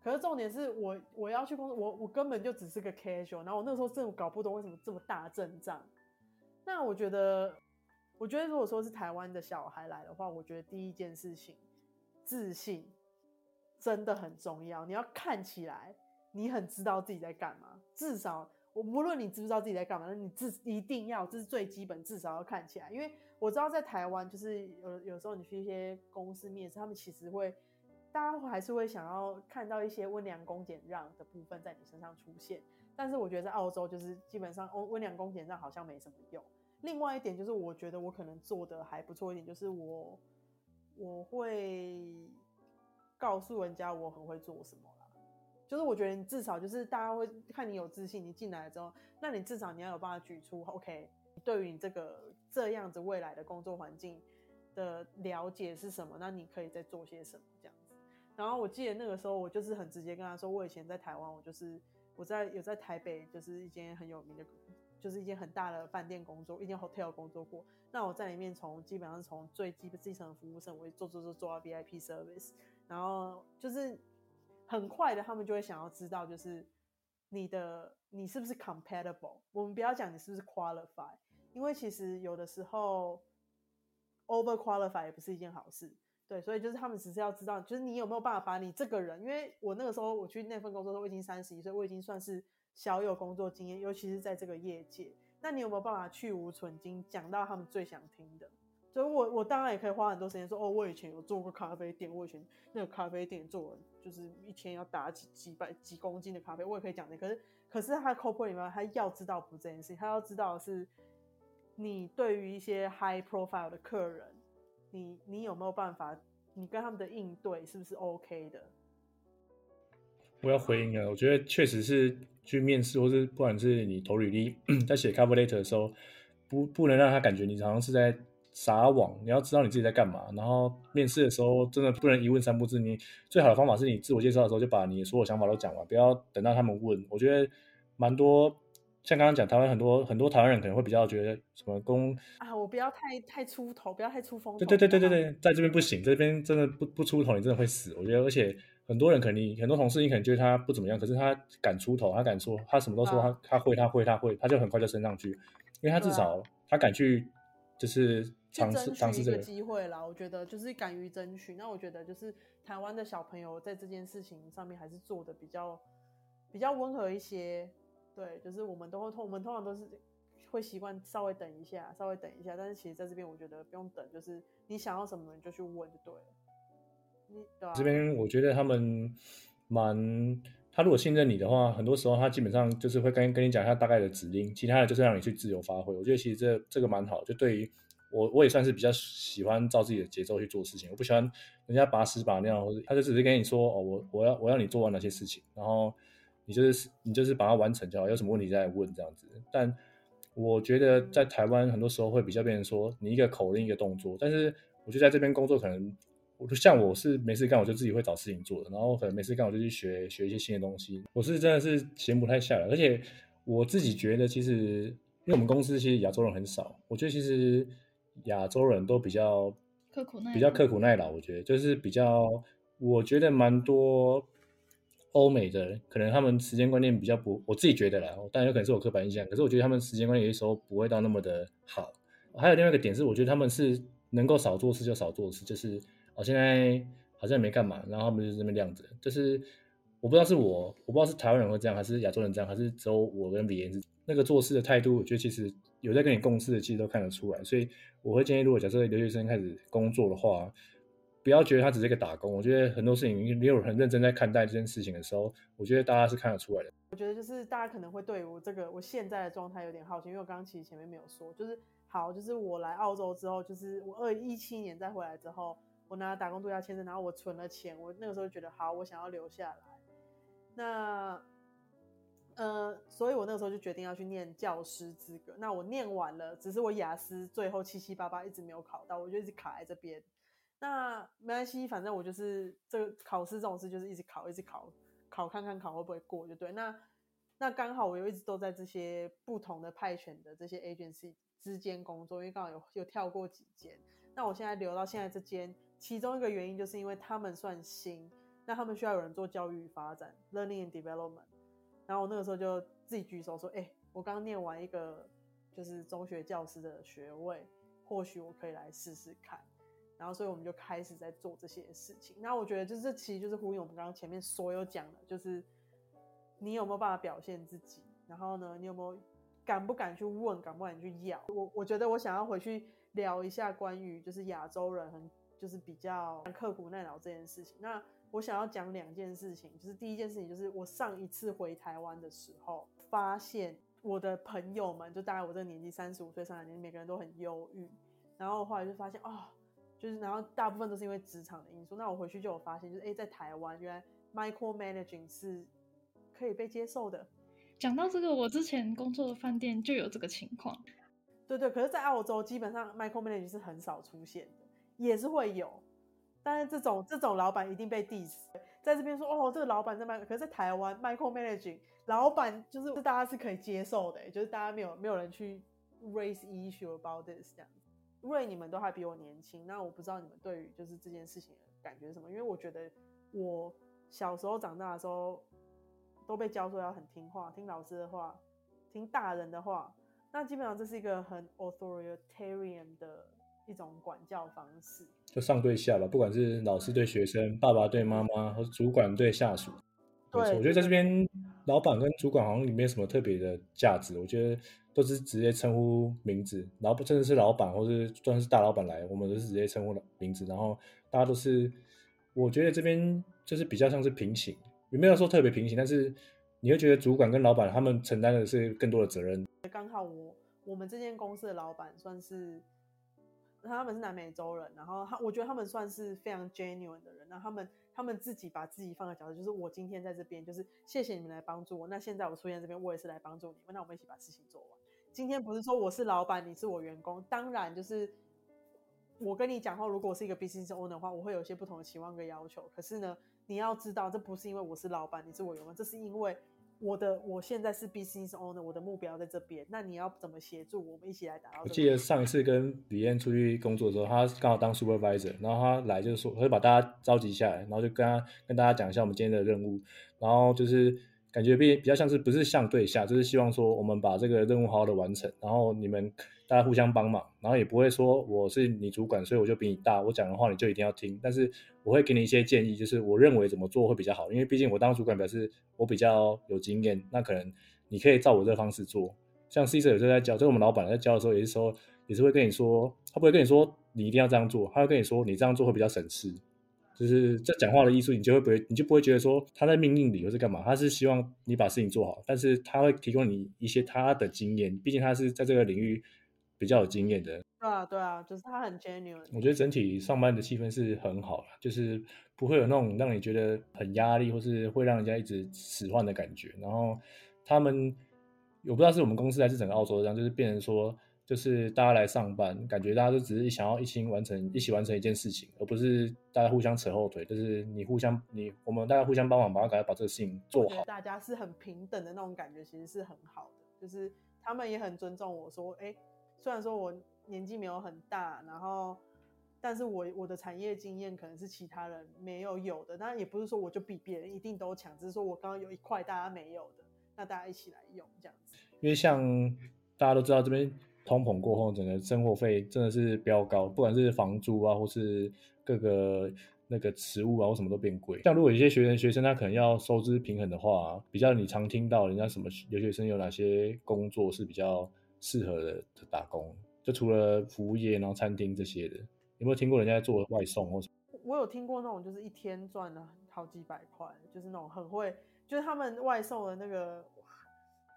[0.00, 5.84] 可是重点是我我要去工作，我我根本就只是个 casual，然后我那时候真的搞不懂为什么这么大阵仗。
[6.64, 7.54] 那我觉得，
[8.16, 11.56] 我觉得如果说是台湾的小孩来的话，我觉得第一件事情，
[12.24, 12.88] 自信。
[13.78, 15.94] 真的很重要，你要看起来
[16.32, 17.80] 你很知道自己在干嘛。
[17.94, 22.90] 至少我无论你知不知道自己在干嘛，那你自一定要这是最基本，至少要看起来。
[22.90, 27.54] 因为我知道在台湾，就是有有时候你去一些公司面试，他们其实会
[28.12, 32.62] 大家还是会想要看到一些温良恭俭让的部分在你身上出现。
[32.94, 36.42] 但是我觉得在澳洲，就是基本上温良恭俭让好像没什么用。
[36.82, 40.18] 另外一点就是，我觉得我可能做的还不错一点，就是我
[40.96, 42.28] 我会。
[43.18, 45.06] 告诉人家我很会做什么啦，
[45.66, 51.10] 就是我觉得你至少就是大家会看你有自信，你进来之后，那你至少你要有办法举出 OK，
[51.44, 54.22] 对于你这个这样子未来的工作环境
[54.74, 56.16] 的了解是什么？
[56.18, 57.94] 那你可以再做些什么这样子。
[58.36, 61.80] 然后我记得那个时候，我就是很直接跟他说，我以前在台湾，我就是
[62.14, 64.46] 我在有在台北，就是一间很有名的，
[65.00, 67.64] 就是一间很大的饭店工作，一间 hotel 工作过。
[67.90, 72.50] 那我在里面从基本上从最基基层的服务生，我做做做做到 VIP service，
[72.88, 73.96] 然后就是
[74.66, 76.66] 很快的，他们就会想要知道，就是
[77.28, 79.36] 你的你是不是 compatible。
[79.52, 81.14] 我们不要讲你是不是 qualify，
[81.52, 83.22] 因为其实有的时候
[84.26, 85.94] over qualify 也不是一件好事。
[86.26, 95.14] 对，所以就是他们只是要知道，就是你有没有办法把你这个人，因为我那个时候我去那份工作的时候，我已经三十一岁，我已经算是小有工作经验，尤其是在这个业界。
[95.40, 98.50] 那你有没有办法去芜存菁，讲到他们最想听的？
[98.92, 107.28] 所以我我当然也可以花很多时间说，哦，我以前有做过咖啡店，我以前那个咖啡店做，就是一天要打几几百几公斤的咖啡，我也可以讲那个。
[107.28, 110.86] 可是可是他 c o p o 里面，他要知道不这件事情，他要知道的是
[111.76, 114.26] 你对于一些 high profile 的客人，
[114.90, 116.18] 你你有没有办法？
[116.54, 118.60] 你跟他们的应对是不是 OK 的？
[120.42, 121.08] 我要回应啊！
[121.08, 125.92] 我觉得确实是去面试，或是不管是你投履历， 在写 cover letter 的时候，
[126.48, 128.16] 不不能让他感觉你好像是在
[128.58, 129.16] 撒网。
[129.22, 130.24] 你要知道你自己在干嘛。
[130.34, 132.80] 然后面试的时候，真的不能一问三不知。
[132.80, 132.98] 你
[133.30, 137.06] 最好的方法是你自我介绍的时候就把你所有想法都讲完，不要等到他们问。
[137.08, 137.48] 我觉得
[137.96, 138.54] 蛮多。
[139.04, 144.58] 像刚刚讲，台湾很多很多台湾人可能会比较觉得什么公啊，我不要太太出头，不要太出风头。
[144.58, 147.94] 对对对对对对，在这边不行，这边真的不不出头，你真的会死。
[147.94, 148.54] 我觉得，而且
[148.86, 157.26] 很多人可能很多同事，你可能觉得他不怎么样，可是他敢出头，他敢说，他什么都说，他他会他会他会，他就很快就升上去，因为他至少他敢去，
[157.78, 160.04] 就是尝试尝试这个机会啦。
[160.04, 161.54] 我觉得就是敢于争取。
[161.54, 165.80] 那我觉得就是台湾的小朋友在这件事情上面还是做的比较
[166.50, 167.70] 比较温和一些。
[168.14, 169.88] 对，就是我们都会通，我们通常都是
[170.50, 172.56] 会习惯稍微等一下，稍微等一下。
[172.56, 176.20] 但是其实在这边，我觉得不用等，就是你想要什么，你就去问就对了。
[177.28, 179.14] 你对啊，这边我觉得他们
[179.68, 180.42] 蛮，
[180.78, 185.92] 他如果信任你的话，很多时候他基本上就是会跟跟你讲一下大概的指令，其他的就是让你去自由发挥。
[185.92, 187.68] 我觉得其实这这个蛮好，就对于
[188.12, 191.28] 我我也算是比较喜欢照自己的节奏去做事情，我不喜欢
[191.66, 195.92] 人家把屎把尿，或者他就只是跟你说哦，我我要我要你做完哪些事情，然后。
[196.50, 199.26] 你就是你就是把它完成就好，有什么问题再问这样子。
[199.52, 199.76] 但
[200.32, 204.16] 我觉得在台湾很多时候会比较变成说，你一个口令一个动作。
[204.18, 204.46] 但是
[204.86, 205.94] 我觉得在这边工作可能，
[206.38, 208.70] 我就像我是没事干，我就自己会找事情做的。
[208.70, 211.04] 然后可能没事干，我就去学学一些新的东西。
[211.12, 212.98] 我是真的是闲不太下来，而且
[213.44, 214.84] 我自己觉得其实，
[215.26, 217.66] 因为我们公司其实亚洲人很少，我觉得其实
[218.24, 219.52] 亚洲人都比较
[219.92, 221.10] 刻苦耐，比较刻苦耐劳。
[221.10, 222.42] 我觉得就是比较，
[222.78, 224.26] 我觉得蛮多。
[225.12, 229.26] 欧美的可能他们时间观念比较不，我自己觉得啦，当然有可能是我刻板印象。
[229.26, 231.90] 可是我觉得他们时间观念有些时候不会到那么的好。
[232.34, 235.80] 还有另外一个点是，我觉得他们是能够少做事就少做事，就是
[236.18, 236.84] 哦现在
[237.18, 238.84] 好像也没干嘛，然后他们就这么晾着。
[239.00, 239.40] 就是
[240.00, 244.96] 我不知道是我，我不知道是台湾人会这样，还是亚洲人这样，还是只有我跟李岩是那个做事的态度。
[244.96, 247.44] 我觉得其实有在跟你共事的，其实都看得出来。
[247.44, 247.68] 所以
[248.02, 250.52] 我会建议，如果假设留学生开始工作的话。
[251.24, 256.72] 不要觉得他只是一个打工，我觉得很多事情，你有很认真在看待这件事情的时候，我觉得大家是看得出来的。
[256.92, 269.56] 我觉得就是大家可能会对我这个我现在的状态有点好奇，因为我刚刚其实前面没有说，就是好，就是我来澳洲之后，就是我二零一七年再回来之后，我拿打工度假签证，然后我存了钱，我那个时候觉得好，我想要留下来。
[270.54, 271.20] 那
[272.34, 275.34] 呃，所以我那个时候就决定要去念教师资格。
[275.38, 280.02] 那我念完了，只是我雅思最后七七八八一直没有考到，我就一直卡在这边。
[280.60, 284.70] 那没关系，反正我就是这个考试这种事，就是一直考，一直考，
[285.08, 286.52] 考看看考会不会过就对。
[286.52, 286.74] 那
[287.38, 293.78] 那刚好我又一直都在这些不同的派遣的这些 agency 之间工作，因为刚好有有跳过几间。
[294.18, 298.10] 那我现在留到现在这间，其中一个原因就是因为他们算新，
[298.44, 301.22] 那他们需要有人做教育发展 （learning and development）。
[301.86, 305.08] 然后我那个时候就自己举手说：“哎、我刚念完一个
[305.52, 307.46] 就是中学教师的学位，
[307.84, 309.38] 或许我可以来试试看。”
[309.96, 312.16] 然后，所以我们就开始在做这些事情。
[312.18, 315.40] 那我觉得，就是这其实就是呼应我们刚刚前面所有讲的，就是
[316.40, 317.84] 你有没有办法表现自己？
[318.08, 319.00] 然后呢，你有没有
[319.44, 321.22] 敢不敢去问，敢不敢去要？
[321.28, 327.56] 我我觉得我想要回去聊一下关于就是亚洲人很就是比较刻苦耐劳这件事情。
[327.60, 337.70] 那我想要讲两件事情，就是第一件事情就是我上一次回台湾的时候，发现我的朋友们就大概我这个年纪三十五岁上来年，每个人都很忧郁。
[338.16, 339.24] 然后后来就发现哦。
[339.80, 341.76] 就是，然后大部分都是因为职场的因素。
[341.76, 345.46] 那我回去就有发现，就是哎，在台湾原来 micro managing 是
[346.18, 347.06] 可以被接受的。
[347.60, 350.60] 讲到这个，我之前工作的饭店就有这个情况。
[351.28, 354.46] 对对，可是，在澳洲基本上 micromanage 是很少出现的，
[354.78, 355.62] 也是会有，
[356.22, 358.16] 但是这种这种老板一定被 diss，
[358.62, 365.42] 在这边说哦，这个老板在 Mac，可是在台湾 micromanaging 老板就是大家是可以接受的，就是大家没有没有人去
[365.82, 367.50] raise issue about this 这样。
[368.00, 372.08] 因为你们都还比我年轻，那我不知道你们对于就是这件事情的感觉是什么？
[372.08, 372.70] 因为我觉得
[373.12, 373.52] 我
[373.90, 375.22] 小时候长大的时候
[376.06, 378.18] 都被教说要很听话，听老师的话，
[378.70, 379.70] 听大人的话。
[380.12, 383.06] 那基本上这是一个很 authoritarian 的
[383.46, 389.52] 一种管教方式，就上对下吧，不管是老师对学生，爸爸对妈妈，或者主管对下属。
[390.10, 391.06] 对，我觉得在这边，
[391.44, 393.98] 老板跟主管好像也没有什么特别的价值。
[393.98, 394.40] 我觉得
[394.72, 400.58] 都是直接称呼名字，然后真的是老板或是算是大老板来，我们都是直接称呼名字，然后
[400.90, 401.52] 大家都是，
[402.14, 404.34] 我觉得这边就是比较像是平行，
[404.70, 405.94] 也没有说特别平行，但是
[406.40, 409.26] 你会觉得主管跟老板他们承担的是更多的责任。
[409.50, 412.40] 刚好我我们这间公司的老板算是，
[413.42, 424.50] 他们是南美洲人，然后他我觉得他们算是非常 genuine 的人，然后他们他们自己把自己放在角色，就是我今天在这边，就是谢谢你们来帮助我，那现在我出现在这边，我也是来帮助你们，那我们一起把事情做完。
[424.92, 427.92] 今天不是说我是老板，你是我员工，当然就是
[428.98, 432.96] 我跟你讲话，如果我是一个 business owner 的话，我会有一些不同的期望跟要求，可是呢，
[433.26, 436.16] 你要知道，这不是因为我是老板，你是我员工，这是因为。
[436.60, 439.46] 我的我现在是 business owner，我的目标在这边。
[439.48, 441.42] 那你要怎么协助我们一起来达到？
[441.44, 449.60] 我记得上一次跟李燕出去工作的时候，他刚好当 supervisor，然后他来就是说，他就把大家召集下来，然后就跟他跟大家讲一下我们今天的任务，
[449.98, 450.76] 然后就是
[451.12, 455.92] 感觉比比较像是不是像对下，就是希望说我们把这个任务好好的完成，然后你们。
[456.30, 461.00] 大家互相帮忙，然后也不会说我是你主管，所以我就比你大，我讲的话你就一定要听。
[461.02, 467.32] 但是我会给你一些建议，就是我认为怎么做会比较好，因为毕竟我当主管表示我比较有经验，那可能
[467.70, 468.94] 你可以照我这个方式做。
[469.30, 471.54] 像 Caesar 有时候在教，就我们老板在教的时候，也是说
[471.86, 476.14] 也是会跟你说，他不会跟你说你一定要这样做，他会跟你说你这样做会比较省事。
[476.78, 485.82] 就是这讲话的艺术，你就会不会你就不会觉得说他在命令你或是干嘛，他是希望你把事情做好，但是他会提供你一些他的经验，毕竟他是在这个领域。
[486.40, 489.02] 比较有经验的，对啊，对啊，就是他很 genuine。
[489.12, 491.82] 我觉得整体上班的气氛是很好了，就是
[492.14, 496.32] 不会有那种让你觉得很压力，或是会让人家一直使唤的感觉。
[496.40, 496.78] 然后
[497.24, 497.74] 他们，
[498.44, 500.72] 我不知道是我们公司还是整个澳洲这样，就是变成说，
[501.08, 510.62] 就是大家来上班，感觉大家都只是想要一心完成，一起完成一件事情，而不是大家互相扯后腿，就是你互相，你我们大家互相帮忙，把它赶快把这个事情做好。
[510.66, 513.90] 大家是很平等的那种感觉，其实是很好的，就是
[514.20, 515.74] 他们也很尊重我说，哎。
[516.20, 516.74] 虽然说我
[517.06, 518.76] 年纪没有很大，然后，
[519.40, 526.64] 但是我我的产业经验可能是其他人没有有的，但也不是说我就比别人一定都强，只是说我刚刚有一块大家没有的，
[526.96, 528.34] 那大家一起来用这样子。
[528.60, 529.00] 因为像
[529.76, 530.52] 大家都知道，这边
[530.88, 535.12] 通膨过后，整个生活费真的是飙高，不管是房租啊，或是
[535.44, 536.10] 各个
[536.46, 538.00] 那个食物啊，或什么都变贵。
[538.02, 544.68] 像如果有些学生学生他可能要收支平衡的话，比较你常听到人家什么留学生有哪些工作是比较。
[545.00, 548.74] 适合的打工，就除了服务业，然后餐厅这些的，
[549.18, 550.98] 有没有听过人家做外送或什么？
[551.04, 554.92] 我有听过那种，就是一天赚了好几百块，就是那种很会，
[555.28, 556.84] 就是他们外送的那个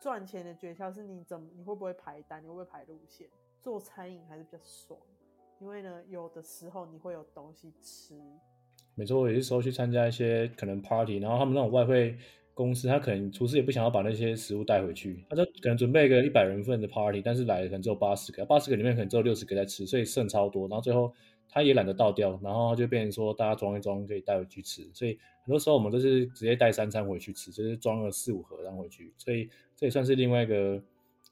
[0.02, 3.28] 赚钱的诀窍是，你怎么你会不会排单，你会不会排路线？
[3.62, 5.00] 做餐饮还是比较爽，
[5.60, 8.16] 因为呢，有的时候你会有东西吃。
[8.96, 12.18] 每周有些时候去参加一些可能 party，然后他们那种外汇。
[12.54, 20.68] 公司他可能厨师也不想要把那些食物带回去，他就可能准备一个一百人份的 party，但是来的可能只有八十个，八十个里面可能只有六十个在吃，所以剩超多。
[20.68, 21.12] 然后最后
[21.48, 24.88] 他也懒得倒掉，然后就变成说大家装一装可以带回去吃。
[24.94, 29.14] 所以很多时候我们都是直接带三餐回去吃，就是装了四五盒然后回去。
[29.18, 29.50] 所以
[29.82, 30.80] 这也算是另外一个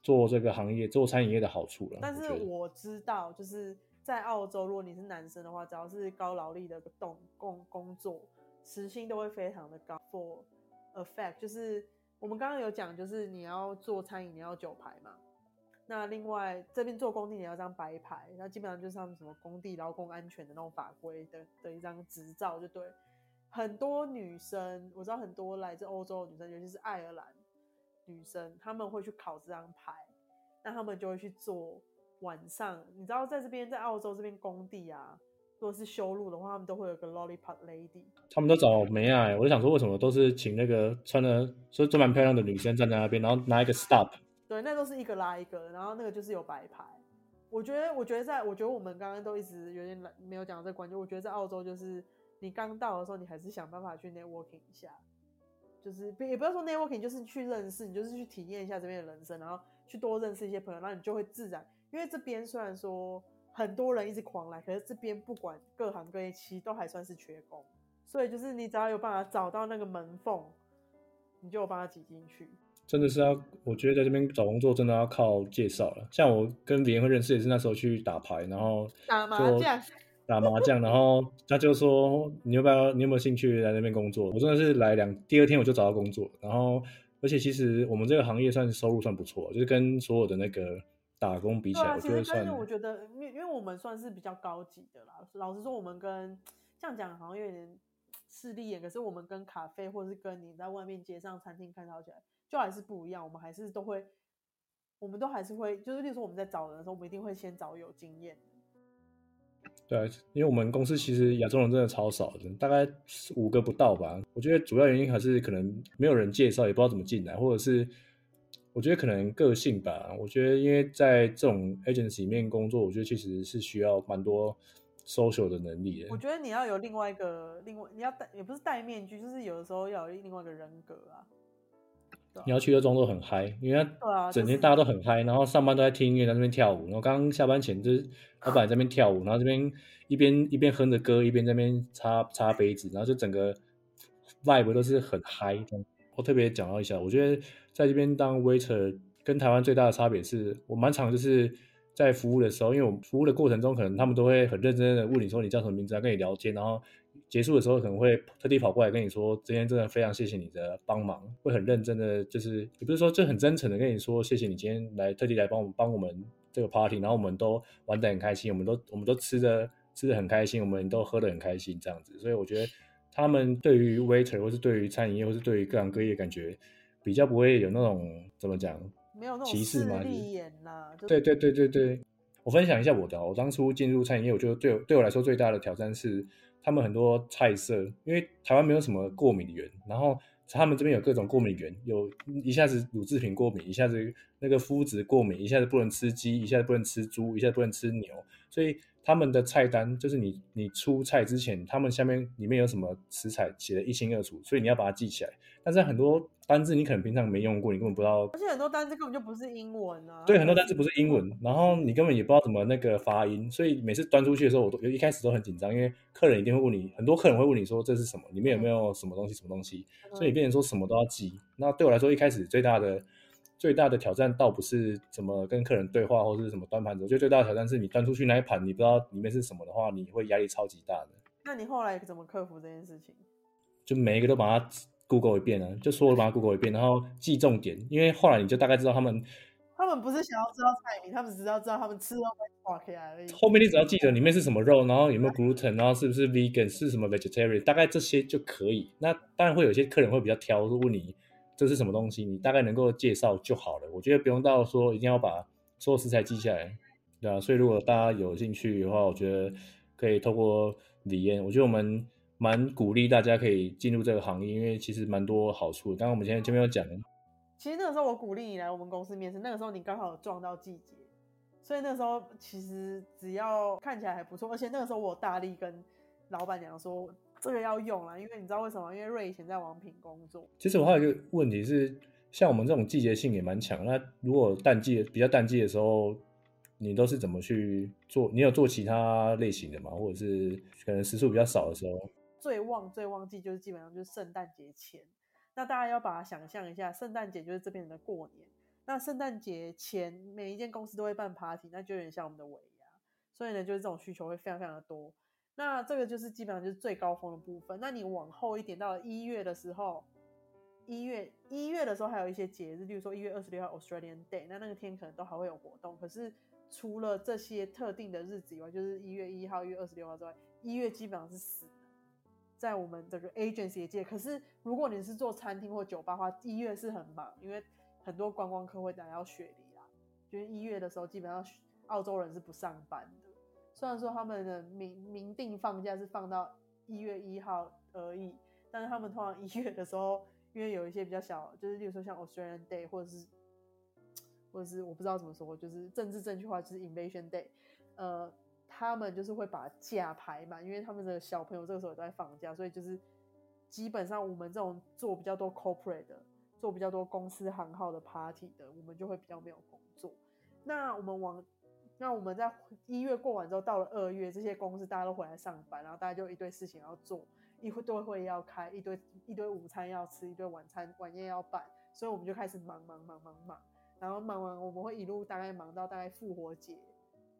[0.02, 2.00] 做这个行业做餐饮业的好处了。
[2.02, 8.20] 但是我知道，就是在澳洲，如果你是男生的话，只要是高劳力的动工工作，
[8.64, 10.02] 时薪都会非常的高。
[10.10, 10.38] For
[10.96, 11.86] effect 就是
[12.18, 15.12] 我们刚刚有讲，就是你要做餐饮，你要酒牌嘛。
[15.86, 22.82] 那另外这边做工地，你要张白牌，那基本上就是他们什么工地劳工安全的那种法规的的一张执照，就对。
[23.48, 27.24] 很多女生，我知道很多来自欧洲的女生，尤其是爱尔兰
[28.06, 29.92] 女生，他们会去考这张牌，
[30.64, 31.80] 那他们就会去做
[32.20, 32.84] 晚上。
[32.96, 35.18] 你知道在这边在澳洲这边工地啊。
[35.58, 38.02] 如果是修路的话，他们都会有个 lollipop lady。
[38.30, 44.08] 他们都找梅啊，我就想说，为什么都是请那个穿的所以都蛮漂亮的女生站在那边，然后拿一个 stop。
[44.48, 46.82] 对，那都是一个拉一个，然后那个就是有白牌。
[47.50, 50.98] 我觉得，我觉得在，我觉得我们刚刚都一直有点没有讲到这个关键。
[50.98, 52.02] 我觉得在澳洲，就是
[52.38, 54.88] 你刚到的时候，你还是想办法去 networking 一下，
[55.84, 61.66] 就是也不要说 networking，就是去认识，你就是去体验一下这边的人生，然后去多认识一些朋友，然后你就会自然。
[61.90, 67.64] 因为这边虽然说很多人一直狂来，可是这边不管各行各业，其实都还算是缺工，
[68.06, 70.44] 所以就是你只要有办法找到那个门缝，
[71.40, 72.50] 你就有办法挤进去。
[72.86, 76.08] 真的是要，我觉得在这边找工作真的要靠介绍了。
[76.10, 79.80] 像我跟别人会认识，也是那时候去打牌，然后打麻将，
[80.30, 84.30] 打麻将，然后他就说你有没有你有没有兴趣来那边工作？
[84.30, 86.80] 我真的是来两第二天我就找到工作，然后
[87.20, 90.80] 而且其实我们这个行业算收入算不错，就是跟所有的那个
[91.18, 92.38] 打工比起来，啊、我觉得算。
[92.38, 95.14] 但是我觉得，因为因为我们算是比较高级的啦。
[95.32, 96.38] 老实说，我们跟
[96.78, 97.76] 这样讲好像有点
[98.28, 102.16] 势利眼，可是我们跟咖啡或者是跟你在外面街上餐厅看到起来。
[102.48, 104.04] 就还是不一样，我们还是都会，
[105.00, 108.49] 我们都还是会，就是例如说我们在找人的时候，我们一定会先找有经验的。
[109.88, 112.88] 对，因为我们公司其实亚洲人真的超少的，大概
[113.34, 114.20] 五个不到吧。
[114.34, 117.88] 我觉得主要原因还是可能没有人介绍，也不知道怎么进来，或者是
[118.72, 120.14] 我觉得可能个性吧。
[120.16, 124.56] 我觉得因为在这种 agency 里面工作，我觉得其实是需要蛮多
[125.04, 126.08] social 的能力的。
[126.10, 131.26] 我觉得你要有另外一个，另外你要戴，也不是戴面具，就是有的时候要有另外一个人格啊。
[132.46, 136.86] 你要去的装作很嗨，因为他整天大家都很嗨，然后上班都在听音乐，在那边跳舞。
[136.86, 138.08] 然后刚刚下班前就是
[138.44, 139.70] 老板在那边跳舞，然后这边
[140.08, 143.54] 一边一边哼着歌，一边在那边擦擦杯子，然后就整个
[144.44, 145.58] vibe 都是很嗨。
[146.14, 151.52] 我特别讲到一下，我觉得在这边当 waiter 跟台湾最大的差别是，我蛮常就是
[151.94, 156.80] 在服务的时候，因为我服务的过程中，可能他们都会很认真的问你说你叫什么名字，要跟你聊天，然后。
[157.30, 172.66] 结束的时候可能会特地跑过来跟你说，今天真的非常谢谢你的帮忙，会很认真的，就是也不是说就很真诚的跟你说谢谢你今天来特地来帮我们帮我们这个 party，然后 我们都玩得很开心，我们都我们都吃的吃的很开心，我们都喝的很开心这样子，所以我觉得
[173.12, 176.58] 他们对于 waiter 或是对于餐饮业或是对于各行各业感觉
[177.04, 178.76] 比较不会有那种怎么讲，
[179.16, 180.02] 没有那种歧视嘛，
[181.06, 182.00] 对对对对对，
[182.42, 186.26] 我分享一下我的，我当初进入餐饮业，我觉得对对我来说最大的挑战是。
[186.62, 190.18] 他们很多菜色，因为台湾没有什么过敏源，然后
[190.48, 192.10] 他们这边有各种过敏源，有
[192.42, 198.08] 一下子乳制品过敏，一下子那个麸质过敏，一下子不能吃鸡，一下子不能吃猪，一下子不能吃牛，
[198.50, 205.30] 所以他们的菜单就是你你出菜之前，他们下面里面有什么食材写得一清二楚，所以你要把它记起来。
[205.62, 208.24] 但是很多单字你可能平常没用过，你根本不知道。
[208.32, 210.24] 而且很多单字根本就不是英文啊。
[210.26, 221.38] 对，很多单字不是英文，然后你根本也不知道怎么那个发音，所以每次端出去的时候，我都一开始都很紧张，因为客人一定会问你，很多客人会问你说这是什么，里面有没有什么东西，什么东西，所以你变成说什么都要记。
[221.56, 223.04] 那对我来说，一开始最大的
[223.60, 231.08] 最大的挑战倒不是怎么跟客人对话，或是什么端盘子，我觉得最大的挑战是你端出去那一盘，你不知道里面是什么的话，你会压力超级大的。
[231.44, 233.14] 那你后来怎么克服这件事情？
[233.86, 234.68] 就每一个都把它。
[235.10, 239.20] Google 一遍啊，就说我把它 Google 一遍，然后记重点，因为后来你就大概知道他们，
[239.76, 243.28] 他们不是想要知道菜名，他们只是要知道他们吃肉会化开而已。
[243.32, 248.92] 后面你只要记得里面是什么肉，然后有没有 gluten，然后是不是 vegan，是什么 vegetarian，大概这些就可以。
[249.00, 251.12] 那当然会有些客人会比较挑，问你
[251.60, 253.90] 这是什么东西，你大概能够介绍就好了。
[253.92, 255.46] 我觉得不用到说一定要把
[255.78, 256.74] 所有食材记下来，
[257.20, 257.38] 对啊。
[257.38, 259.52] 所以如果大家有兴趣的话，我觉得
[259.94, 262.06] 可以透过李嫣，我觉得我们。
[262.42, 265.90] 蛮鼓励大家可以进入这个行业，因为其实蛮多好处。
[265.90, 266.82] 刚刚我们今天前面有讲，
[267.58, 270.96] 其实那个时候我鼓励你来我们公司面试，那个时候你刚好撞到季节，
[271.62, 275.84] 所以那个时候其实只要看起来还不错，而且那个时候我大力跟
[276.30, 278.94] 老板娘说这个要用啦，因为你知道为什么？
[278.94, 280.46] 因为瑞以前在王品工作。
[280.58, 281.98] 其实我还有一个问题是，
[282.30, 286.14] 像我们这种季节性也蛮强，那如果淡季比较淡季的时候，
[286.78, 288.30] 你都是怎么去做？
[288.32, 289.90] 你有做其他类型的吗？
[289.90, 292.10] 或者是可能时数比较少的时候？
[292.38, 295.00] 最旺最旺季就是基本上就是圣诞节前，
[295.54, 298.46] 那大家要把它想象一下，圣诞节就是这边人的过年。
[298.86, 302.86] 那圣诞节前每一间公司都会办 party，那就有点像我们的尾牙，
[303.32, 305.12] 所以呢，就是这种需求会非常非常的多。
[305.60, 307.78] 那这个就是基本上就是最高峰的部分。
[307.78, 310.02] 那你往后一点到了一月的时候，
[310.86, 315.98] 一月一月的时候还有一些节日，例如说一月二十六号 Australian Day，那那个天可能都还会有活动。
[315.98, 316.32] 可是
[316.70, 321.68] 除了这些特定的日子以外，就是一月一号、一月二十六号之外，一月基本上是死。
[322.56, 327.62] 在我们这个 agency 界，可是如果你是做餐厅或酒吧的话，一月是很忙，因为
[328.02, 329.82] 很多观光客会来到雪梨啦。
[330.26, 331.44] 就是一月的时候，基本上
[331.88, 333.29] 澳洲人是不上班的。
[333.80, 336.54] 虽然说他们的明明定放假是放到
[336.86, 338.36] 一月一号而已，
[338.70, 343.26] 但是他们通常一月的时候，因为有一些比较小，就是例如说像 Australian Day 或者是
[344.52, 347.46] 或者是我不知道怎么说，就是政治正确话就是 Invasion Day，
[347.96, 348.30] 呃。
[348.72, 352.98] 他们就是会把假排满，因为他们的小朋友这个时候也都在放假，所以就是
[353.68, 356.16] 基本上我们这种做比较多 corporate 的，
[356.56, 360.12] 做比较多公司行号的 party 的，我们就会比较没有工作。
[360.64, 361.44] 那我们往
[362.00, 362.50] 那我们在
[362.86, 367.26] 一月过完之后，到了二月，这些公司大家都回来上班，然后大家就一堆事情要做，
[367.60, 373.60] 一堆会要开，一堆一堆午餐要吃，一堆晚餐晚宴要办，所以我们就开始忙忙忙忙忙，
[373.98, 376.74] 然后忙完我们会一路大概忙到大概复活节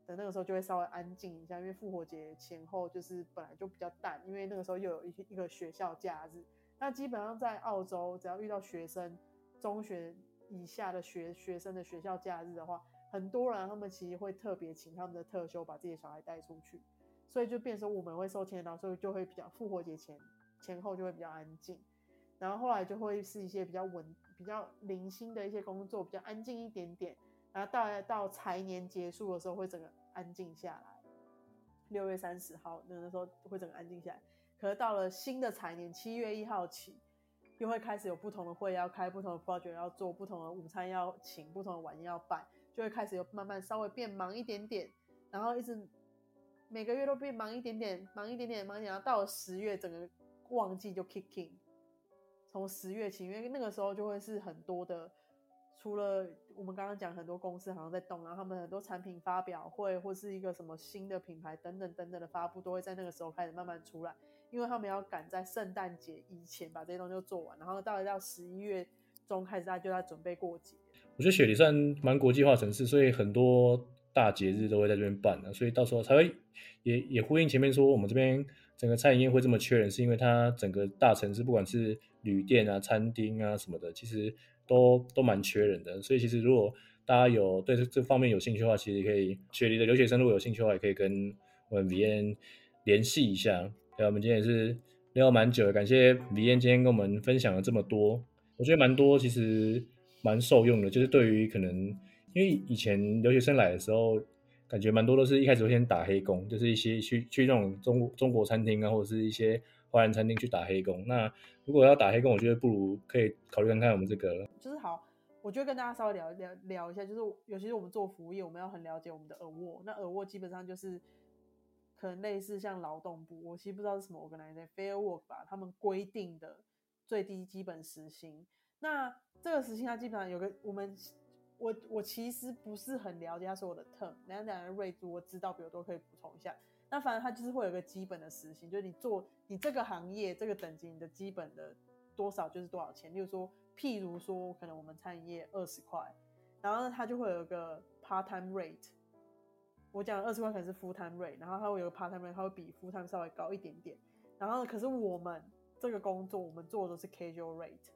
[0.07, 6.45] 的那个时候就会稍微安静一下，因为复活节前后就是本来就比较淡，因为那个时候又有一一个学校假日。
[6.79, 9.17] 那基本上在澳洲，只要遇到学生
[9.59, 10.15] 中学
[10.51, 16.81] 以下的学学生的学校假日的话，很多人他们其实会特别请他们的特休把自己的小孩带出去，
[17.29, 20.19] 所以就变成我们会收钱到，所以就会比较复活节前
[20.61, 21.79] 前后就会比较安静，
[22.39, 24.05] 然后后来就会是一些比较稳、
[24.39, 27.17] 比较零星的一些工作，比较安静一点点，
[27.53, 31.03] 然后到到财年结束的时候会整个安静下来，
[31.89, 34.21] 六月三十号那个时候会整个安静下来。
[34.59, 37.01] 可是到了新的财年七月一号起，
[37.59, 44.93] 又会开始有不同的会要开，不同的 project 要做，不同的午餐要请，不同的晚宴要办，就会开始有慢慢稍微变忙一点点，
[45.31, 45.79] 然后一直
[46.69, 50.09] 每个月都变忙一点点，忙一点点，忙点，然后到了十月整个
[50.51, 51.51] 旺季就 kicking，
[52.51, 55.11] 从十月起，因为那个时候就会是很多的。
[55.83, 64.15] 除了我们刚刚讲很多公司好像在动，然后他们很多产品发表会或是一个什么新的品牌等等等等的发布，都会在那个时候开始慢慢出来，
[64.51, 68.87] 因为他们要赶在圣诞节以前把这些东西做完，然后到了到十一月
[69.27, 70.77] 中开始，大家就在准备过节。
[71.21, 76.35] 我觉得雪梨算蛮国际化城市，所以很多大节日都会在这边办的，所以到时候才会
[76.83, 78.43] 也也呼应前面说我们这边
[78.79, 84.35] 整个餐饮业会这么缺人，是因为它整个大城市不管是旅店啊、餐厅啊什么的，其实。
[84.67, 86.73] 都都蛮缺人的，所以其实如果
[87.05, 91.35] 大家有对这方面有兴趣的话，其实可以雪梨的留学生如果有兴趣的话，也可以跟
[91.71, 92.37] 我们 VN
[92.85, 93.69] 联系一下。
[93.99, 94.79] 对，我们今天也是
[95.15, 98.23] 聊蛮久的，感谢 VN 今天跟我们分享了这么多，
[98.59, 99.83] 我觉得蛮多其实
[100.23, 100.91] 蛮受用的。
[100.91, 101.75] 就是对于可能
[102.33, 104.21] 因为以前留学生来的时候，
[104.69, 109.63] 感觉蛮多都是一开始会先打黑工，就是一些去去那种中中国餐厅啊，或者是一些。
[109.93, 111.27] 华人餐厅去打黑工，那
[111.65, 114.49] 如果要打黑工，我觉得不如可以考虑看看我们这个。
[114.61, 115.05] 就是好，
[115.43, 119.83] 我就跟大家稍微聊聊聊一下，就是尤其是我们做服务业，我们要很了解我们的 award。
[119.85, 121.01] 那 award 基本上就是
[121.97, 126.59] 可能类似像劳动部，我其实不知道是什么 organization，Fair Work 吧，他们规定的
[127.05, 128.47] 最低基本时薪。
[128.81, 130.97] 那这个时薪它基本上有个我们，
[131.59, 136.57] 我我其实不是很了解它所有的 term，两两的瑞珠我知道，比如都可以补充一下。
[136.91, 141.77] 那反正它就是会有个基本的时薪，就是你做你这个行业这个等级，你的基本的
[142.17, 143.15] 多少就是多少钱。
[143.15, 146.13] 例如说，譬如说，可能我们餐饮业二十块，
[146.61, 148.89] 然后呢，它就会有一个 part time rate。
[149.93, 153.97] 我讲二十块可能是 full time rate，然后它会有个 part time rate，它会比 full time 稍微高一点点。
[154.39, 155.43] 然后可是我们
[155.79, 157.91] 这个工作，我们做的是 casual rate。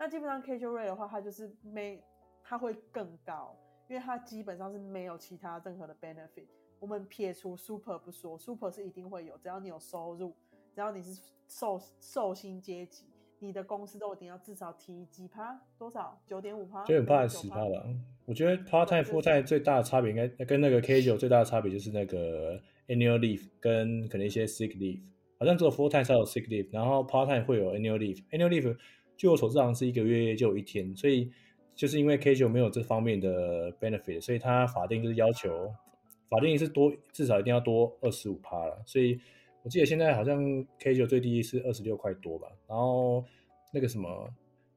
[0.00, 2.02] 那基本上 casual rate 的话，它就是没，
[2.42, 3.54] 它会更高，
[3.86, 6.46] 因为它基本上是没有其他任何的 benefit。
[6.78, 10.34] 我们撇除 super 不说，super 是一定会有，只要你有收入，
[10.74, 13.04] 只要你是受受薪阶级，
[13.40, 16.18] 你的公司都一定要至少提几趴，多少？
[16.24, 16.82] 九点五趴？
[16.84, 17.84] 九点五趴还是十趴吧？
[18.24, 25.02] 我觉得 part time full time 最大的差别应该跟那个 casual 最大的差别就是那个 annual leave 跟可能一些 sick leave，
[25.38, 28.24] 好像只有 full time 才有 sick leave，然后 part time 会有 annual leave。
[28.30, 28.74] annual leave
[29.20, 31.30] 据我所知好像是一个月就一天，所以
[31.76, 35.70] 就是因为 casual 没有这方面的 benefit，所以它法定就是要求。
[36.30, 39.20] 法定是多，至少一定要多二十五趴了，所以
[39.62, 40.42] 我记得现在好像
[40.78, 43.22] K9 最低是二十六块多吧，然后
[43.74, 44.32] 那个什么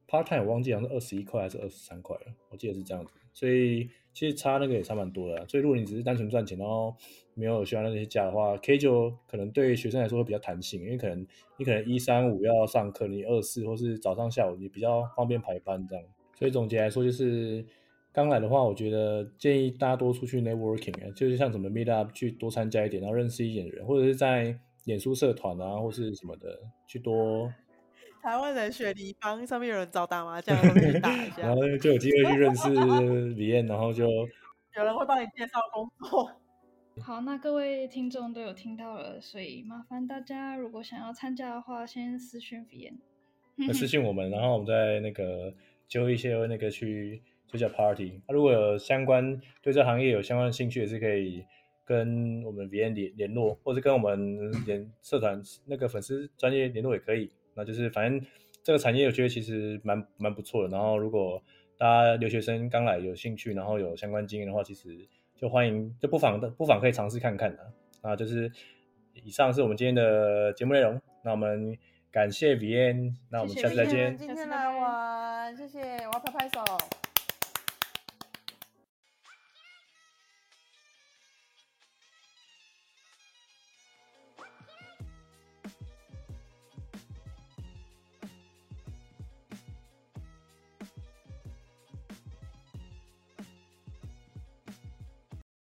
[0.06, 6.94] part time 我忘记好像是二十一块还是二十三块了，我记得是这样子，所以其实差那个也差蛮多的，所以如果你只是单纯赚钱，然后
[7.34, 11.26] 没有需要那些假的话，K 九可能对学生来说会比较弹性，因为可能
[11.56, 16.04] 你可能一三五要上课，你二四或是早上下午你比较方便排班这样，
[16.38, 17.64] 所以总结来说就是。
[18.16, 27.52] 刚来的话，我觉得建议大家多出去 networking，就是像什么 meet up 去多参加一点，然后认识一点人，或者是在脸书社团啊，或是什么的去多。
[28.22, 36.30] 台湾人雪梨帮上面有人找打麻将，去打一下， 然后就有机会去认识 Vianne，然后就有人会帮你介绍工作。
[37.00, 42.90] 好，那各位听众都有听到了，所以麻烦大家如果想要参加的话，先私讯 V
[43.58, 45.54] N，私信我们，然后我们再那个
[45.86, 47.22] 揪一些那个去。
[47.46, 51.44] 就叫 party，如果有相关对这行业有相关的兴趣，也是可以
[51.84, 57.30] 跟我们 V N 联联络，或者跟我们联社团那个粉丝专业联络也可以。
[57.54, 58.28] 那就是反正
[58.64, 60.68] 这个产业我觉得其实蛮蛮不错的。
[60.70, 61.40] 然后如果
[61.78, 67.72] 大家留学生刚来有兴趣，然后有相关经验的话，其实就欢迎，就不妨的不妨可以尝试看看的。
[68.02, 68.50] 啊，就是
[69.12, 71.00] 以上是我们今天的节目内容。
[71.22, 71.76] 那我们
[72.10, 74.12] 感谢 Vianne，那我们下次再见。
[74.12, 76.62] 谢谢今天来玩，谢谢，我要拍拍手。